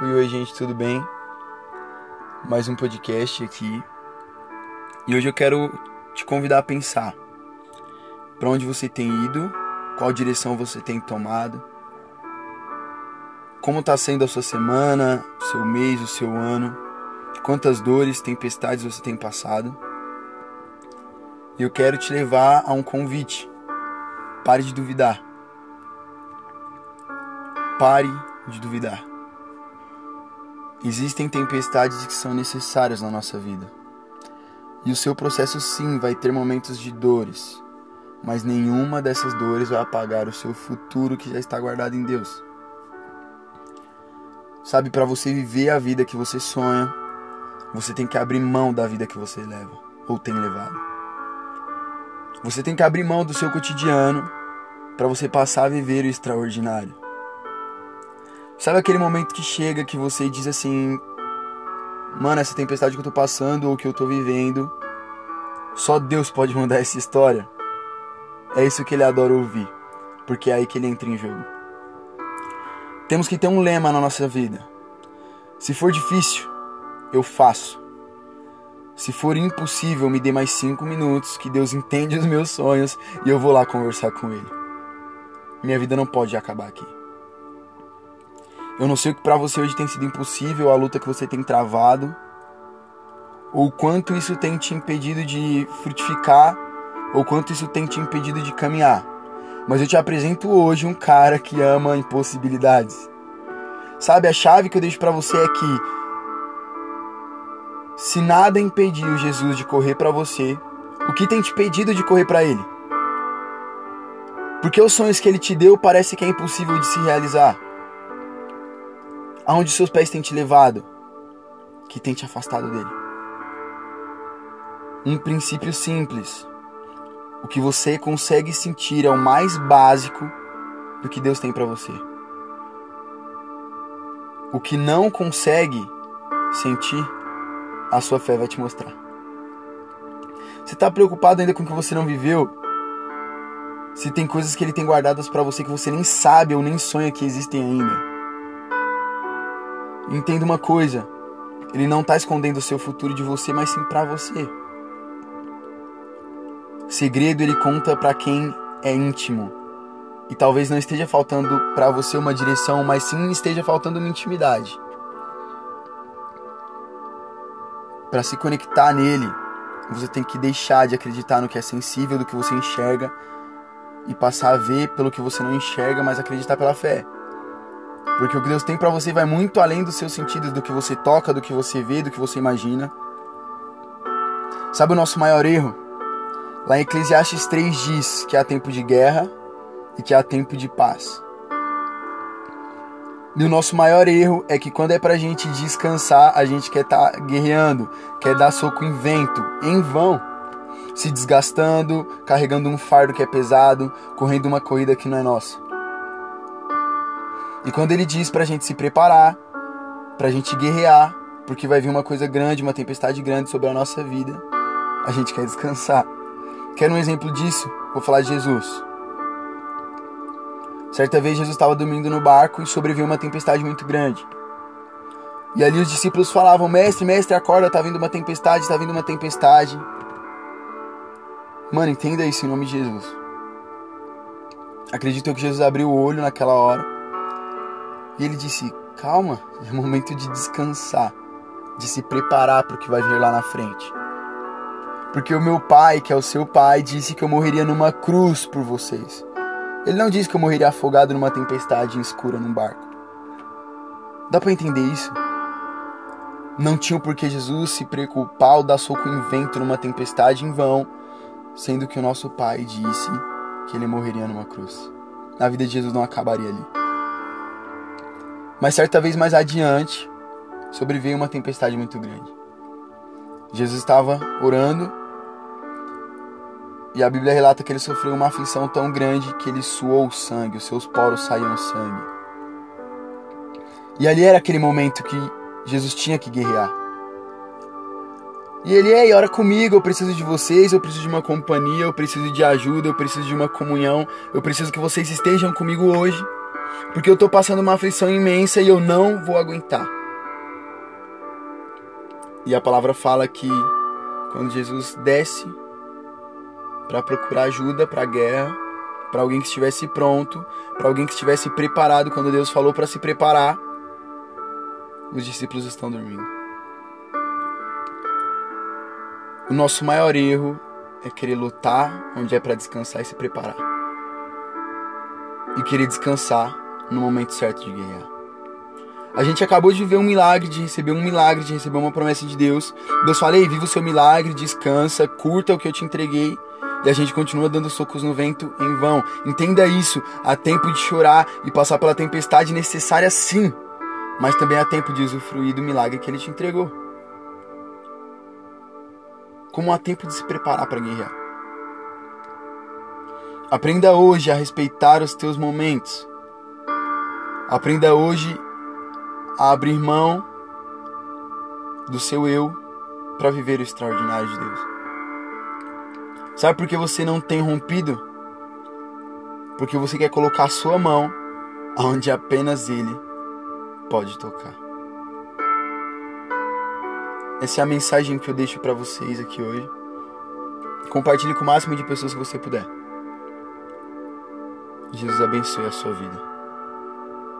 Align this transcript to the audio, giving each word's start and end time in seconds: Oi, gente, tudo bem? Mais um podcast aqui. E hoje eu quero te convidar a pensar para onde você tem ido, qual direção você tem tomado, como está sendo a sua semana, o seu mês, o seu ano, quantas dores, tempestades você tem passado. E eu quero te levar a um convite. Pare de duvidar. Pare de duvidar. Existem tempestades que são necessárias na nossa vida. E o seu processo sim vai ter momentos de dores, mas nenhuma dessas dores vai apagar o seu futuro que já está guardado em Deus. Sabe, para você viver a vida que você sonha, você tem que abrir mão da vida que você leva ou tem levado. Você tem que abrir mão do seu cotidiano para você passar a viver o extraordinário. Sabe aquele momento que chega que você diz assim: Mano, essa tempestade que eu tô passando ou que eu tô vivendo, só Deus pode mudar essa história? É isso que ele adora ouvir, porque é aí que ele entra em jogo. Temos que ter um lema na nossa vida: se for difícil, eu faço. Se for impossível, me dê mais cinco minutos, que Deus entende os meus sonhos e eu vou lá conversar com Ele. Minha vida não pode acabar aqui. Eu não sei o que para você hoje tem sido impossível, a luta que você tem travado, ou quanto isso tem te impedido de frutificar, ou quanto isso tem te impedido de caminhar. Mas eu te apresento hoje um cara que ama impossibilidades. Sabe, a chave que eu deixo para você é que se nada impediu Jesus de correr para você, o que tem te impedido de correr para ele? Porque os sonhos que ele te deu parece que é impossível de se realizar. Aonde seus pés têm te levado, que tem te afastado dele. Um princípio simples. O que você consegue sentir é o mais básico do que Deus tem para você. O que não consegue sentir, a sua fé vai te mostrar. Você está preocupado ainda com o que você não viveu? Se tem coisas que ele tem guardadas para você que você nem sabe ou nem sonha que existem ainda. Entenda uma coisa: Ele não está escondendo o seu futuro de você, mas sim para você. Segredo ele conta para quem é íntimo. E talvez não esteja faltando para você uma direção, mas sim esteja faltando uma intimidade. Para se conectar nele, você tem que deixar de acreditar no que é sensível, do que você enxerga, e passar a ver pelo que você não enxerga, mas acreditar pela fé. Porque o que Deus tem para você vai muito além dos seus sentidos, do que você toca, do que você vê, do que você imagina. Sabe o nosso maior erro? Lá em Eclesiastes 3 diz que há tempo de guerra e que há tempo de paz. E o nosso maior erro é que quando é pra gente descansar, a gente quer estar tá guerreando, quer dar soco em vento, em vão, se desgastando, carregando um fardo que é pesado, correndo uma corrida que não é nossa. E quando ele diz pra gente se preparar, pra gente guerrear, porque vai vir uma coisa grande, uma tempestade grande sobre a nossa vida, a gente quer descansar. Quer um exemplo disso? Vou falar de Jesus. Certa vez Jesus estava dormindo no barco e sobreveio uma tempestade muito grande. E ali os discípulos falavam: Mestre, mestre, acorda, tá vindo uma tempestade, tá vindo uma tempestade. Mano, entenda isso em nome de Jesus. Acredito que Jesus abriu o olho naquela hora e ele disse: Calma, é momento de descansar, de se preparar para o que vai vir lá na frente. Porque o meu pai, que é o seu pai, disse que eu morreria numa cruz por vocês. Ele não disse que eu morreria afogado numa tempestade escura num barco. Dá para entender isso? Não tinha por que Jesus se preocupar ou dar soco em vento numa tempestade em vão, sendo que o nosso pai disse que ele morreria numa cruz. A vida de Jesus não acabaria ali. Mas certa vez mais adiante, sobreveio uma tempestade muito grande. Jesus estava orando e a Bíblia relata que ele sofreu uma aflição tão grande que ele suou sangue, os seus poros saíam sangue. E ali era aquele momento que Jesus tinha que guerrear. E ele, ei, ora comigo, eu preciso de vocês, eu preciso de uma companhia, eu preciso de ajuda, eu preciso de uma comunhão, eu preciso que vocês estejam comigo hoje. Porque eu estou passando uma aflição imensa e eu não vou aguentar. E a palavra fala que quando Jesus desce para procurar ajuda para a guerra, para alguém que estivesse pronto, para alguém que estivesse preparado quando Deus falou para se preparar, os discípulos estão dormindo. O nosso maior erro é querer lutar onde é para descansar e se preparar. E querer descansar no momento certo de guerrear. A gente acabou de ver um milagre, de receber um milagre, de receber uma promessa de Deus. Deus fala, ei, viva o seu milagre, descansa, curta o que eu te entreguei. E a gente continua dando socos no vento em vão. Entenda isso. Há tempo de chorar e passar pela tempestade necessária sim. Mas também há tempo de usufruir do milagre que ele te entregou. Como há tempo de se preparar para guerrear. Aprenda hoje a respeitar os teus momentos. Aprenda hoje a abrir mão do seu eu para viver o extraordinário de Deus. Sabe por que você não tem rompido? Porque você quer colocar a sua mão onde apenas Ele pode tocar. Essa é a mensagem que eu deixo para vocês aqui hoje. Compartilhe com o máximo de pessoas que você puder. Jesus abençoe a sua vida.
Oi, 0.00 0.28
gente, 0.28 0.52
tudo 0.54 0.74
bem? 0.74 1.06
Mais 2.48 2.66
um 2.66 2.74
podcast 2.74 3.44
aqui. 3.44 3.84
E 5.06 5.14
hoje 5.14 5.28
eu 5.28 5.32
quero 5.32 5.70
te 6.14 6.24
convidar 6.24 6.58
a 6.58 6.62
pensar 6.62 7.14
para 8.40 8.48
onde 8.48 8.66
você 8.66 8.88
tem 8.88 9.06
ido, 9.26 9.52
qual 9.98 10.12
direção 10.12 10.56
você 10.56 10.80
tem 10.80 10.98
tomado, 10.98 11.62
como 13.60 13.78
está 13.78 13.96
sendo 13.96 14.24
a 14.24 14.28
sua 14.28 14.42
semana, 14.42 15.24
o 15.40 15.44
seu 15.44 15.64
mês, 15.64 16.00
o 16.00 16.06
seu 16.08 16.34
ano, 16.34 16.76
quantas 17.44 17.80
dores, 17.80 18.20
tempestades 18.20 18.84
você 18.84 19.00
tem 19.00 19.14
passado. 19.14 19.76
E 21.58 21.62
eu 21.62 21.70
quero 21.70 21.96
te 21.96 22.12
levar 22.12 22.64
a 22.66 22.72
um 22.72 22.82
convite. 22.82 23.48
Pare 24.44 24.64
de 24.64 24.74
duvidar. 24.74 25.22
Pare 27.78 28.10
de 28.48 28.58
duvidar. 28.58 29.11
Existem 30.84 31.28
tempestades 31.28 32.04
que 32.06 32.12
são 32.12 32.34
necessárias 32.34 33.00
na 33.00 33.10
nossa 33.10 33.38
vida. 33.38 33.70
E 34.84 34.90
o 34.90 34.96
seu 34.96 35.14
processo 35.14 35.60
sim 35.60 35.98
vai 36.00 36.12
ter 36.14 36.32
momentos 36.32 36.76
de 36.76 36.90
dores, 36.90 37.62
mas 38.22 38.42
nenhuma 38.42 39.00
dessas 39.00 39.32
dores 39.34 39.68
vai 39.68 39.80
apagar 39.80 40.26
o 40.26 40.32
seu 40.32 40.52
futuro 40.52 41.16
que 41.16 41.30
já 41.30 41.38
está 41.38 41.58
guardado 41.60 41.94
em 41.94 42.02
Deus. 42.02 42.42
Sabe, 44.64 44.90
para 44.90 45.04
você 45.04 45.32
viver 45.32 45.70
a 45.70 45.78
vida 45.78 46.04
que 46.04 46.16
você 46.16 46.40
sonha, 46.40 46.92
você 47.72 47.94
tem 47.94 48.06
que 48.06 48.18
abrir 48.18 48.40
mão 48.40 48.74
da 48.74 48.86
vida 48.86 49.06
que 49.06 49.18
você 49.18 49.40
leva 49.40 49.78
ou 50.08 50.18
tem 50.18 50.34
levado. 50.34 50.76
Você 52.42 52.60
tem 52.60 52.74
que 52.74 52.82
abrir 52.82 53.04
mão 53.04 53.24
do 53.24 53.32
seu 53.32 53.52
cotidiano 53.52 54.28
para 54.96 55.06
você 55.06 55.28
passar 55.28 55.66
a 55.66 55.68
viver 55.68 56.04
o 56.04 56.08
extraordinário. 56.08 57.01
Sabe 58.62 58.78
aquele 58.78 58.96
momento 58.96 59.34
que 59.34 59.42
chega 59.42 59.84
que 59.84 59.96
você 59.96 60.30
diz 60.30 60.46
assim: 60.46 60.96
Mano, 62.20 62.40
essa 62.40 62.54
tempestade 62.54 62.94
que 62.94 63.00
eu 63.00 63.04
tô 63.04 63.10
passando 63.10 63.68
ou 63.68 63.76
que 63.76 63.88
eu 63.88 63.92
tô 63.92 64.06
vivendo, 64.06 64.70
só 65.74 65.98
Deus 65.98 66.30
pode 66.30 66.56
mudar 66.56 66.76
essa 66.76 66.96
história? 66.96 67.48
É 68.54 68.64
isso 68.64 68.84
que 68.84 68.94
ele 68.94 69.02
adora 69.02 69.34
ouvir, 69.34 69.68
porque 70.28 70.48
é 70.48 70.54
aí 70.54 70.64
que 70.64 70.78
ele 70.78 70.86
entra 70.86 71.08
em 71.08 71.18
jogo. 71.18 71.44
Temos 73.08 73.26
que 73.26 73.36
ter 73.36 73.48
um 73.48 73.58
lema 73.58 73.90
na 73.90 74.00
nossa 74.00 74.28
vida: 74.28 74.64
se 75.58 75.74
for 75.74 75.90
difícil, 75.90 76.48
eu 77.12 77.24
faço. 77.24 77.82
Se 78.94 79.10
for 79.12 79.36
impossível, 79.36 80.08
me 80.08 80.20
dê 80.20 80.30
mais 80.30 80.52
cinco 80.52 80.84
minutos, 80.84 81.36
que 81.36 81.50
Deus 81.50 81.74
entende 81.74 82.16
os 82.16 82.26
meus 82.26 82.50
sonhos 82.50 82.96
e 83.26 83.28
eu 83.28 83.40
vou 83.40 83.50
lá 83.50 83.66
conversar 83.66 84.12
com 84.12 84.30
Ele. 84.30 84.50
Minha 85.64 85.80
vida 85.80 85.96
não 85.96 86.06
pode 86.06 86.36
acabar 86.36 86.68
aqui. 86.68 87.01
Eu 88.78 88.88
não 88.88 88.96
sei 88.96 89.12
o 89.12 89.14
que 89.14 89.22
para 89.22 89.36
você 89.36 89.60
hoje 89.60 89.76
tem 89.76 89.86
sido 89.86 90.04
impossível, 90.04 90.70
a 90.70 90.74
luta 90.74 90.98
que 90.98 91.06
você 91.06 91.26
tem 91.26 91.42
travado, 91.42 92.14
ou 93.52 93.70
quanto 93.70 94.14
isso 94.14 94.34
tem 94.36 94.56
te 94.56 94.74
impedido 94.74 95.24
de 95.24 95.66
frutificar, 95.82 96.56
ou 97.14 97.24
quanto 97.24 97.52
isso 97.52 97.68
tem 97.68 97.86
te 97.86 98.00
impedido 98.00 98.40
de 98.40 98.52
caminhar. 98.54 99.04
Mas 99.68 99.80
eu 99.80 99.86
te 99.86 99.96
apresento 99.96 100.50
hoje 100.50 100.86
um 100.86 100.94
cara 100.94 101.38
que 101.38 101.60
ama 101.60 101.96
impossibilidades. 101.96 103.08
Sabe, 103.98 104.26
a 104.26 104.32
chave 104.32 104.68
que 104.68 104.76
eu 104.76 104.80
deixo 104.80 104.98
para 104.98 105.10
você 105.10 105.36
é 105.36 105.48
que 105.48 105.80
se 107.96 108.20
nada 108.20 108.58
impediu 108.58 109.16
Jesus 109.18 109.56
de 109.56 109.64
correr 109.64 109.94
para 109.94 110.10
você, 110.10 110.58
o 111.08 111.12
que 111.12 111.26
tem 111.26 111.42
te 111.42 111.52
impedido 111.52 111.94
de 111.94 112.02
correr 112.02 112.24
para 112.24 112.42
ele? 112.42 112.64
Porque 114.60 114.80
os 114.80 114.92
sonhos 114.92 115.20
que 115.20 115.28
ele 115.28 115.38
te 115.38 115.54
deu 115.54 115.76
parece 115.76 116.16
que 116.16 116.24
é 116.24 116.28
impossível 116.28 116.78
de 116.78 116.86
se 116.86 116.98
realizar. 117.00 117.56
Aonde 119.44 119.70
seus 119.70 119.90
pés 119.90 120.08
têm 120.08 120.20
te 120.20 120.34
levado, 120.34 120.84
que 121.88 121.98
tem 121.98 122.14
te 122.14 122.24
afastado 122.24 122.70
dele. 122.70 122.90
Um 125.04 125.18
princípio 125.18 125.72
simples. 125.72 126.46
O 127.42 127.48
que 127.48 127.60
você 127.60 127.98
consegue 127.98 128.52
sentir 128.52 129.04
é 129.04 129.10
o 129.10 129.18
mais 129.18 129.58
básico 129.58 130.30
do 131.02 131.08
que 131.08 131.20
Deus 131.20 131.40
tem 131.40 131.52
para 131.52 131.64
você. 131.64 131.92
O 134.52 134.60
que 134.60 134.76
não 134.76 135.10
consegue 135.10 135.84
sentir, 136.52 137.04
a 137.90 138.00
sua 138.00 138.20
fé 138.20 138.38
vai 138.38 138.46
te 138.46 138.60
mostrar. 138.60 138.92
Você 140.64 140.74
está 140.74 140.88
preocupado 140.88 141.40
ainda 141.40 141.52
com 141.52 141.64
o 141.64 141.66
que 141.66 141.72
você 141.72 141.96
não 141.96 142.06
viveu? 142.06 142.48
Se 143.94 144.12
tem 144.12 144.26
coisas 144.26 144.54
que 144.54 144.62
ele 144.62 144.72
tem 144.72 144.86
guardadas 144.86 145.28
para 145.28 145.42
você 145.42 145.64
que 145.64 145.70
você 145.70 145.90
nem 145.90 146.04
sabe 146.04 146.54
ou 146.54 146.62
nem 146.62 146.78
sonha 146.78 147.10
que 147.10 147.24
existem 147.24 147.60
ainda. 147.60 148.11
Entenda 150.10 150.44
uma 150.44 150.58
coisa: 150.58 151.06
Ele 151.72 151.86
não 151.86 152.00
está 152.00 152.16
escondendo 152.16 152.56
o 152.56 152.62
seu 152.62 152.78
futuro 152.78 153.14
de 153.14 153.22
você, 153.22 153.52
mas 153.52 153.70
sim 153.70 153.82
para 153.84 154.04
você. 154.04 154.48
Segredo 156.88 157.42
ele 157.42 157.56
conta 157.56 157.96
para 157.96 158.12
quem 158.12 158.54
é 158.82 158.94
íntimo. 158.94 159.50
E 160.28 160.34
talvez 160.34 160.68
não 160.68 160.76
esteja 160.76 161.06
faltando 161.06 161.74
para 161.74 161.90
você 161.90 162.16
uma 162.16 162.34
direção, 162.34 162.84
mas 162.84 163.04
sim 163.04 163.30
esteja 163.30 163.64
faltando 163.64 163.98
uma 163.98 164.08
intimidade. 164.08 164.78
Para 168.10 168.22
se 168.22 168.36
conectar 168.36 168.92
nele, 168.92 169.26
você 169.90 170.06
tem 170.06 170.22
que 170.22 170.38
deixar 170.38 170.86
de 170.86 170.94
acreditar 170.94 171.40
no 171.40 171.48
que 171.48 171.58
é 171.58 171.62
sensível, 171.62 172.18
do 172.18 172.26
que 172.26 172.36
você 172.36 172.54
enxerga, 172.54 173.10
e 174.06 174.14
passar 174.14 174.54
a 174.54 174.58
ver 174.58 174.88
pelo 174.90 175.10
que 175.10 175.20
você 175.20 175.42
não 175.42 175.54
enxerga, 175.54 176.02
mas 176.02 176.18
acreditar 176.18 176.56
pela 176.56 176.74
fé. 176.74 177.06
Porque 178.18 178.36
o 178.36 178.42
que 178.42 178.48
Deus 178.48 178.62
tem 178.62 178.76
para 178.76 178.90
você 178.90 179.12
vai 179.12 179.24
muito 179.24 179.60
além 179.60 179.82
dos 179.82 179.96
seus 179.96 180.12
sentidos, 180.12 180.52
do 180.52 180.62
que 180.62 180.72
você 180.72 180.94
toca, 180.94 181.32
do 181.32 181.40
que 181.40 181.52
você 181.52 181.82
vê, 181.82 182.02
do 182.02 182.10
que 182.10 182.20
você 182.20 182.38
imagina. 182.38 182.92
Sabe 184.72 184.92
o 184.92 184.96
nosso 184.96 185.18
maior 185.18 185.44
erro? 185.44 185.74
Lá 186.66 186.78
em 186.78 186.82
Eclesiastes 186.82 187.46
3 187.46 187.76
diz 187.76 188.24
que 188.28 188.36
há 188.36 188.44
tempo 188.44 188.70
de 188.70 188.82
guerra 188.82 189.28
e 189.98 190.02
que 190.02 190.14
há 190.14 190.22
tempo 190.22 190.56
de 190.56 190.68
paz. 190.68 191.22
E 193.34 193.44
o 193.44 193.48
nosso 193.48 193.74
maior 193.74 194.06
erro 194.08 194.44
é 194.46 194.58
que 194.58 194.70
quando 194.70 194.90
é 194.90 194.98
pra 194.98 195.16
gente 195.16 195.48
descansar, 195.48 196.32
a 196.36 196.44
gente 196.44 196.70
quer 196.70 196.82
estar 196.82 197.12
tá 197.12 197.18
guerreando, 197.20 197.88
quer 198.20 198.36
dar 198.36 198.50
soco 198.50 198.84
em 198.84 198.92
vento, 198.92 199.42
em 199.62 199.80
vão, 199.80 200.20
se 200.94 201.10
desgastando, 201.10 202.04
carregando 202.26 202.68
um 202.68 202.76
fardo 202.76 203.14
que 203.14 203.22
é 203.22 203.26
pesado, 203.26 203.90
correndo 204.16 204.46
uma 204.46 204.60
corrida 204.60 204.94
que 204.94 205.08
não 205.08 205.16
é 205.16 205.22
nossa. 205.22 205.71
E 207.64 207.70
quando 207.70 207.92
ele 207.92 208.04
diz 208.04 208.28
pra 208.28 208.44
gente 208.44 208.64
se 208.64 208.74
preparar, 208.74 209.36
pra 210.18 210.30
gente 210.30 210.54
guerrear, 210.56 211.14
porque 211.46 211.68
vai 211.68 211.80
vir 211.80 211.90
uma 211.90 212.02
coisa 212.02 212.26
grande, 212.26 212.62
uma 212.62 212.72
tempestade 212.72 213.22
grande 213.22 213.50
sobre 213.50 213.68
a 213.68 213.72
nossa 213.72 214.02
vida, 214.02 214.42
a 215.06 215.12
gente 215.12 215.32
quer 215.32 215.44
descansar. 215.44 216.04
Quer 216.76 216.90
um 216.90 216.96
exemplo 216.96 217.32
disso? 217.32 217.70
Vou 217.92 218.02
falar 218.02 218.22
de 218.22 218.28
Jesus. 218.28 218.66
Certa 220.90 221.20
vez 221.20 221.36
Jesus 221.36 221.54
estava 221.54 221.76
dormindo 221.76 222.10
no 222.10 222.20
barco 222.20 222.62
e 222.62 222.66
sobreveio 222.66 223.06
uma 223.06 223.16
tempestade 223.16 223.64
muito 223.64 223.86
grande. 223.86 224.26
E 225.54 225.62
ali 225.62 225.78
os 225.78 225.88
discípulos 225.88 226.32
falavam: 226.32 226.68
Mestre, 226.68 227.04
mestre, 227.04 227.34
acorda, 227.34 227.70
tá 227.70 227.80
vindo 227.80 227.96
uma 227.96 228.08
tempestade, 228.08 228.66
tá 228.66 228.76
vindo 228.76 228.90
uma 228.90 229.02
tempestade. 229.02 229.78
Mano, 231.70 231.92
entenda 231.92 232.24
isso 232.26 232.44
em 232.44 232.48
nome 232.48 232.66
de 232.66 232.72
Jesus. 232.72 233.16
Acredito 234.92 235.32
que 235.32 235.40
Jesus 235.40 235.60
abriu 235.60 235.90
o 235.90 236.02
olho 236.02 236.20
naquela 236.20 236.52
hora 236.52 236.91
e 238.22 238.24
ele 238.24 238.36
disse: 238.36 238.72
Calma, 239.00 239.40
é 239.68 239.72
momento 239.72 240.14
de 240.14 240.28
descansar, 240.28 241.12
de 241.76 241.88
se 241.88 242.00
preparar 242.02 242.62
para 242.62 242.76
o 242.76 242.78
que 242.78 242.88
vai 242.88 243.02
vir 243.02 243.18
lá 243.18 243.32
na 243.32 243.42
frente. 243.42 243.92
Porque 245.12 245.34
o 245.34 245.40
meu 245.40 245.58
pai, 245.58 246.00
que 246.00 246.12
é 246.12 246.16
o 246.16 246.22
seu 246.22 246.46
pai, 246.46 246.82
disse 246.82 247.14
que 247.14 247.24
eu 247.24 247.28
morreria 247.28 247.64
numa 247.64 247.90
cruz 247.90 248.46
por 248.46 248.62
vocês. 248.62 249.26
Ele 249.84 249.98
não 249.98 250.08
disse 250.08 250.28
que 250.28 250.36
eu 250.36 250.40
morreria 250.40 250.68
afogado 250.68 251.12
numa 251.12 251.32
tempestade 251.32 251.98
escura 252.00 252.38
num 252.38 252.54
barco. 252.54 252.80
Dá 254.30 254.40
para 254.40 254.52
entender 254.52 254.80
isso? 254.80 255.12
Não 256.56 256.78
tinha 256.78 257.00
por 257.00 257.16
que 257.16 257.28
Jesus 257.28 257.70
se 257.70 257.84
preocupar 257.84 258.58
ou 258.58 258.62
dar 258.62 258.78
soco 258.78 259.08
em 259.08 259.20
vento 259.22 259.58
numa 259.58 259.76
tempestade 259.76 260.44
em 260.44 260.52
vão, 260.52 260.86
sendo 261.56 261.88
que 261.88 261.98
o 261.98 262.02
nosso 262.02 262.30
pai 262.30 262.64
disse 262.64 263.10
que 263.66 263.76
ele 263.76 263.86
morreria 263.86 264.28
numa 264.28 264.44
cruz. 264.44 264.90
A 265.40 265.48
vida 265.48 265.66
de 265.66 265.72
Jesus 265.72 265.92
não 265.92 266.04
acabaria 266.04 266.48
ali. 266.48 266.81
Mas 268.62 268.76
certa 268.76 269.00
vez 269.00 269.16
mais 269.16 269.34
adiante, 269.34 270.08
sobreveio 270.70 271.16
uma 271.16 271.26
tempestade 271.26 271.76
muito 271.76 271.98
grande. 271.98 272.32
Jesus 273.52 273.80
estava 273.80 274.20
orando 274.40 274.88
e 276.94 277.02
a 277.02 277.10
Bíblia 277.10 277.32
relata 277.32 277.64
que 277.64 277.72
ele 277.72 277.80
sofreu 277.80 278.14
uma 278.14 278.28
aflição 278.28 278.68
tão 278.68 278.92
grande 278.92 279.34
que 279.34 279.48
ele 279.48 279.62
suou 279.62 280.08
sangue, 280.12 280.58
os 280.58 280.64
seus 280.64 280.86
poros 280.86 281.22
saíam 281.24 281.56
sangue. 281.56 282.02
E 283.98 284.06
ali 284.06 284.22
era 284.22 284.38
aquele 284.38 284.60
momento 284.60 285.02
que 285.02 285.16
Jesus 285.66 285.92
tinha 285.92 286.16
que 286.16 286.30
guerrear. 286.30 286.72
E 288.64 288.72
ele, 288.72 288.90
ei, 288.90 289.12
ora 289.12 289.28
comigo, 289.28 289.74
eu 289.74 289.82
preciso 289.82 290.14
de 290.14 290.22
vocês, 290.22 290.72
eu 290.72 290.80
preciso 290.80 291.02
de 291.02 291.08
uma 291.08 291.20
companhia, 291.20 291.82
eu 291.82 291.92
preciso 291.92 292.30
de 292.30 292.44
ajuda, 292.44 292.86
eu 292.86 292.94
preciso 292.94 293.26
de 293.26 293.34
uma 293.34 293.48
comunhão, 293.48 294.06
eu 294.32 294.40
preciso 294.40 294.70
que 294.70 294.78
vocês 294.78 295.10
estejam 295.10 295.52
comigo 295.52 295.98
hoje. 295.98 296.24
Porque 296.92 297.08
eu 297.08 297.14
estou 297.14 297.28
passando 297.28 297.60
uma 297.60 297.74
aflição 297.74 298.10
imensa 298.10 298.60
e 298.60 298.68
eu 298.68 298.80
não 298.80 299.24
vou 299.24 299.36
aguentar. 299.36 299.88
E 302.44 302.54
a 302.54 302.60
palavra 302.60 302.92
fala 302.92 303.26
que 303.28 303.48
quando 304.32 304.50
Jesus 304.50 304.94
desce 305.04 305.46
para 306.88 307.02
procurar 307.02 307.44
ajuda 307.44 307.86
para 307.86 308.02
a 308.02 308.06
guerra, 308.06 308.56
para 309.10 309.22
alguém 309.22 309.40
que 309.40 309.46
estivesse 309.46 309.86
pronto, 309.86 310.44
para 310.76 310.88
alguém 310.88 311.06
que 311.06 311.12
estivesse 311.12 311.48
preparado 311.50 312.10
quando 312.10 312.32
Deus 312.32 312.50
falou 312.50 312.72
para 312.72 312.86
se 312.86 312.98
preparar, 312.98 313.58
os 315.12 315.24
discípulos 315.24 315.66
estão 315.66 315.90
dormindo. 315.90 316.24
O 319.50 319.54
nosso 319.54 319.84
maior 319.84 320.16
erro 320.16 320.58
é 321.04 321.10
querer 321.10 321.34
lutar 321.34 322.12
onde 322.16 322.34
é 322.34 322.40
para 322.40 322.54
descansar 322.54 323.02
e 323.02 323.04
se 323.04 323.14
preparar. 323.14 323.56
E 325.58 325.62
querer 325.64 325.86
descansar 325.86 326.61
no 326.92 327.00
momento 327.00 327.32
certo 327.32 327.64
de 327.64 327.72
guerrear. 327.72 328.12
A 329.14 329.22
gente 329.24 329.44
acabou 329.44 329.72
de 329.72 329.84
ver 329.84 329.96
um 329.96 330.02
milagre, 330.02 330.48
de 330.48 330.62
receber 330.62 330.92
um 330.92 331.02
milagre, 331.02 331.44
de 331.44 331.52
receber 331.52 331.76
uma 331.76 331.92
promessa 331.92 332.24
de 332.24 332.34
Deus. 332.34 332.74
Deus 333.04 333.18
fala, 333.18 333.36
ei, 333.36 333.46
viva 333.46 333.64
o 333.64 333.68
seu 333.68 333.82
milagre, 333.82 334.32
descansa, 334.32 335.06
curta 335.06 335.52
o 335.52 335.58
que 335.58 335.68
eu 335.68 335.72
te 335.72 335.84
entreguei. 335.84 336.38
E 336.84 336.88
a 336.88 336.92
gente 336.92 337.12
continua 337.12 337.48
dando 337.48 337.68
socos 337.68 338.02
no 338.02 338.14
vento 338.14 338.52
em 338.58 338.76
vão. 338.76 339.04
Entenda 339.26 339.66
isso. 339.66 340.02
Há 340.24 340.34
tempo 340.34 340.72
de 340.72 340.78
chorar 340.78 341.26
e 341.44 341.50
passar 341.50 341.78
pela 341.78 341.94
tempestade 341.94 342.54
necessária 342.54 343.10
sim. 343.10 343.52
Mas 344.18 344.34
também 344.36 344.58
há 344.58 344.64
tempo 344.64 344.92
de 344.94 345.02
usufruir 345.02 345.54
do 345.54 345.62
milagre 345.62 345.98
que 345.98 346.10
ele 346.10 346.18
te 346.18 346.30
entregou. 346.30 346.72
Como 349.52 349.72
há 349.72 349.78
tempo 349.78 350.06
de 350.06 350.14
se 350.14 350.24
preparar 350.24 350.66
para 350.66 350.80
guerrear. 350.80 351.12
Aprenda 353.50 353.92
hoje 353.92 354.30
a 354.30 354.34
respeitar 354.34 355.02
os 355.02 355.14
teus 355.14 355.36
momentos. 355.36 356.08
Aprenda 357.52 357.94
hoje 357.94 358.34
a 359.38 359.50
abrir 359.50 359.78
mão 359.78 360.24
do 361.86 362.00
seu 362.00 362.26
eu 362.26 362.50
para 363.18 363.30
viver 363.30 363.60
o 363.60 363.62
extraordinário 363.62 364.26
de 364.26 364.38
Deus. 364.38 364.60
Sabe 366.34 366.56
por 366.56 366.66
que 366.66 366.78
você 366.78 367.04
não 367.04 367.20
tem 367.20 367.42
rompido? 367.42 368.02
Porque 369.58 369.76
você 369.76 369.98
quer 369.98 370.08
colocar 370.08 370.44
a 370.44 370.48
sua 370.48 370.78
mão 370.78 371.12
onde 371.78 372.10
apenas 372.10 372.70
Ele 372.70 372.98
pode 373.90 374.18
tocar. 374.18 374.54
Essa 377.42 377.60
é 377.60 377.64
a 377.64 377.66
mensagem 377.66 378.18
que 378.18 378.30
eu 378.30 378.34
deixo 378.34 378.60
para 378.60 378.72
vocês 378.72 379.20
aqui 379.20 379.42
hoje. 379.42 379.68
Compartilhe 380.88 381.34
com 381.34 381.42
o 381.42 381.46
máximo 381.46 381.76
de 381.76 381.84
pessoas 381.84 382.14
que 382.14 382.18
você 382.18 382.38
puder. 382.38 382.64
Jesus 384.94 385.20
abençoe 385.20 385.66
a 385.66 385.70
sua 385.70 385.92
vida. 385.92 386.31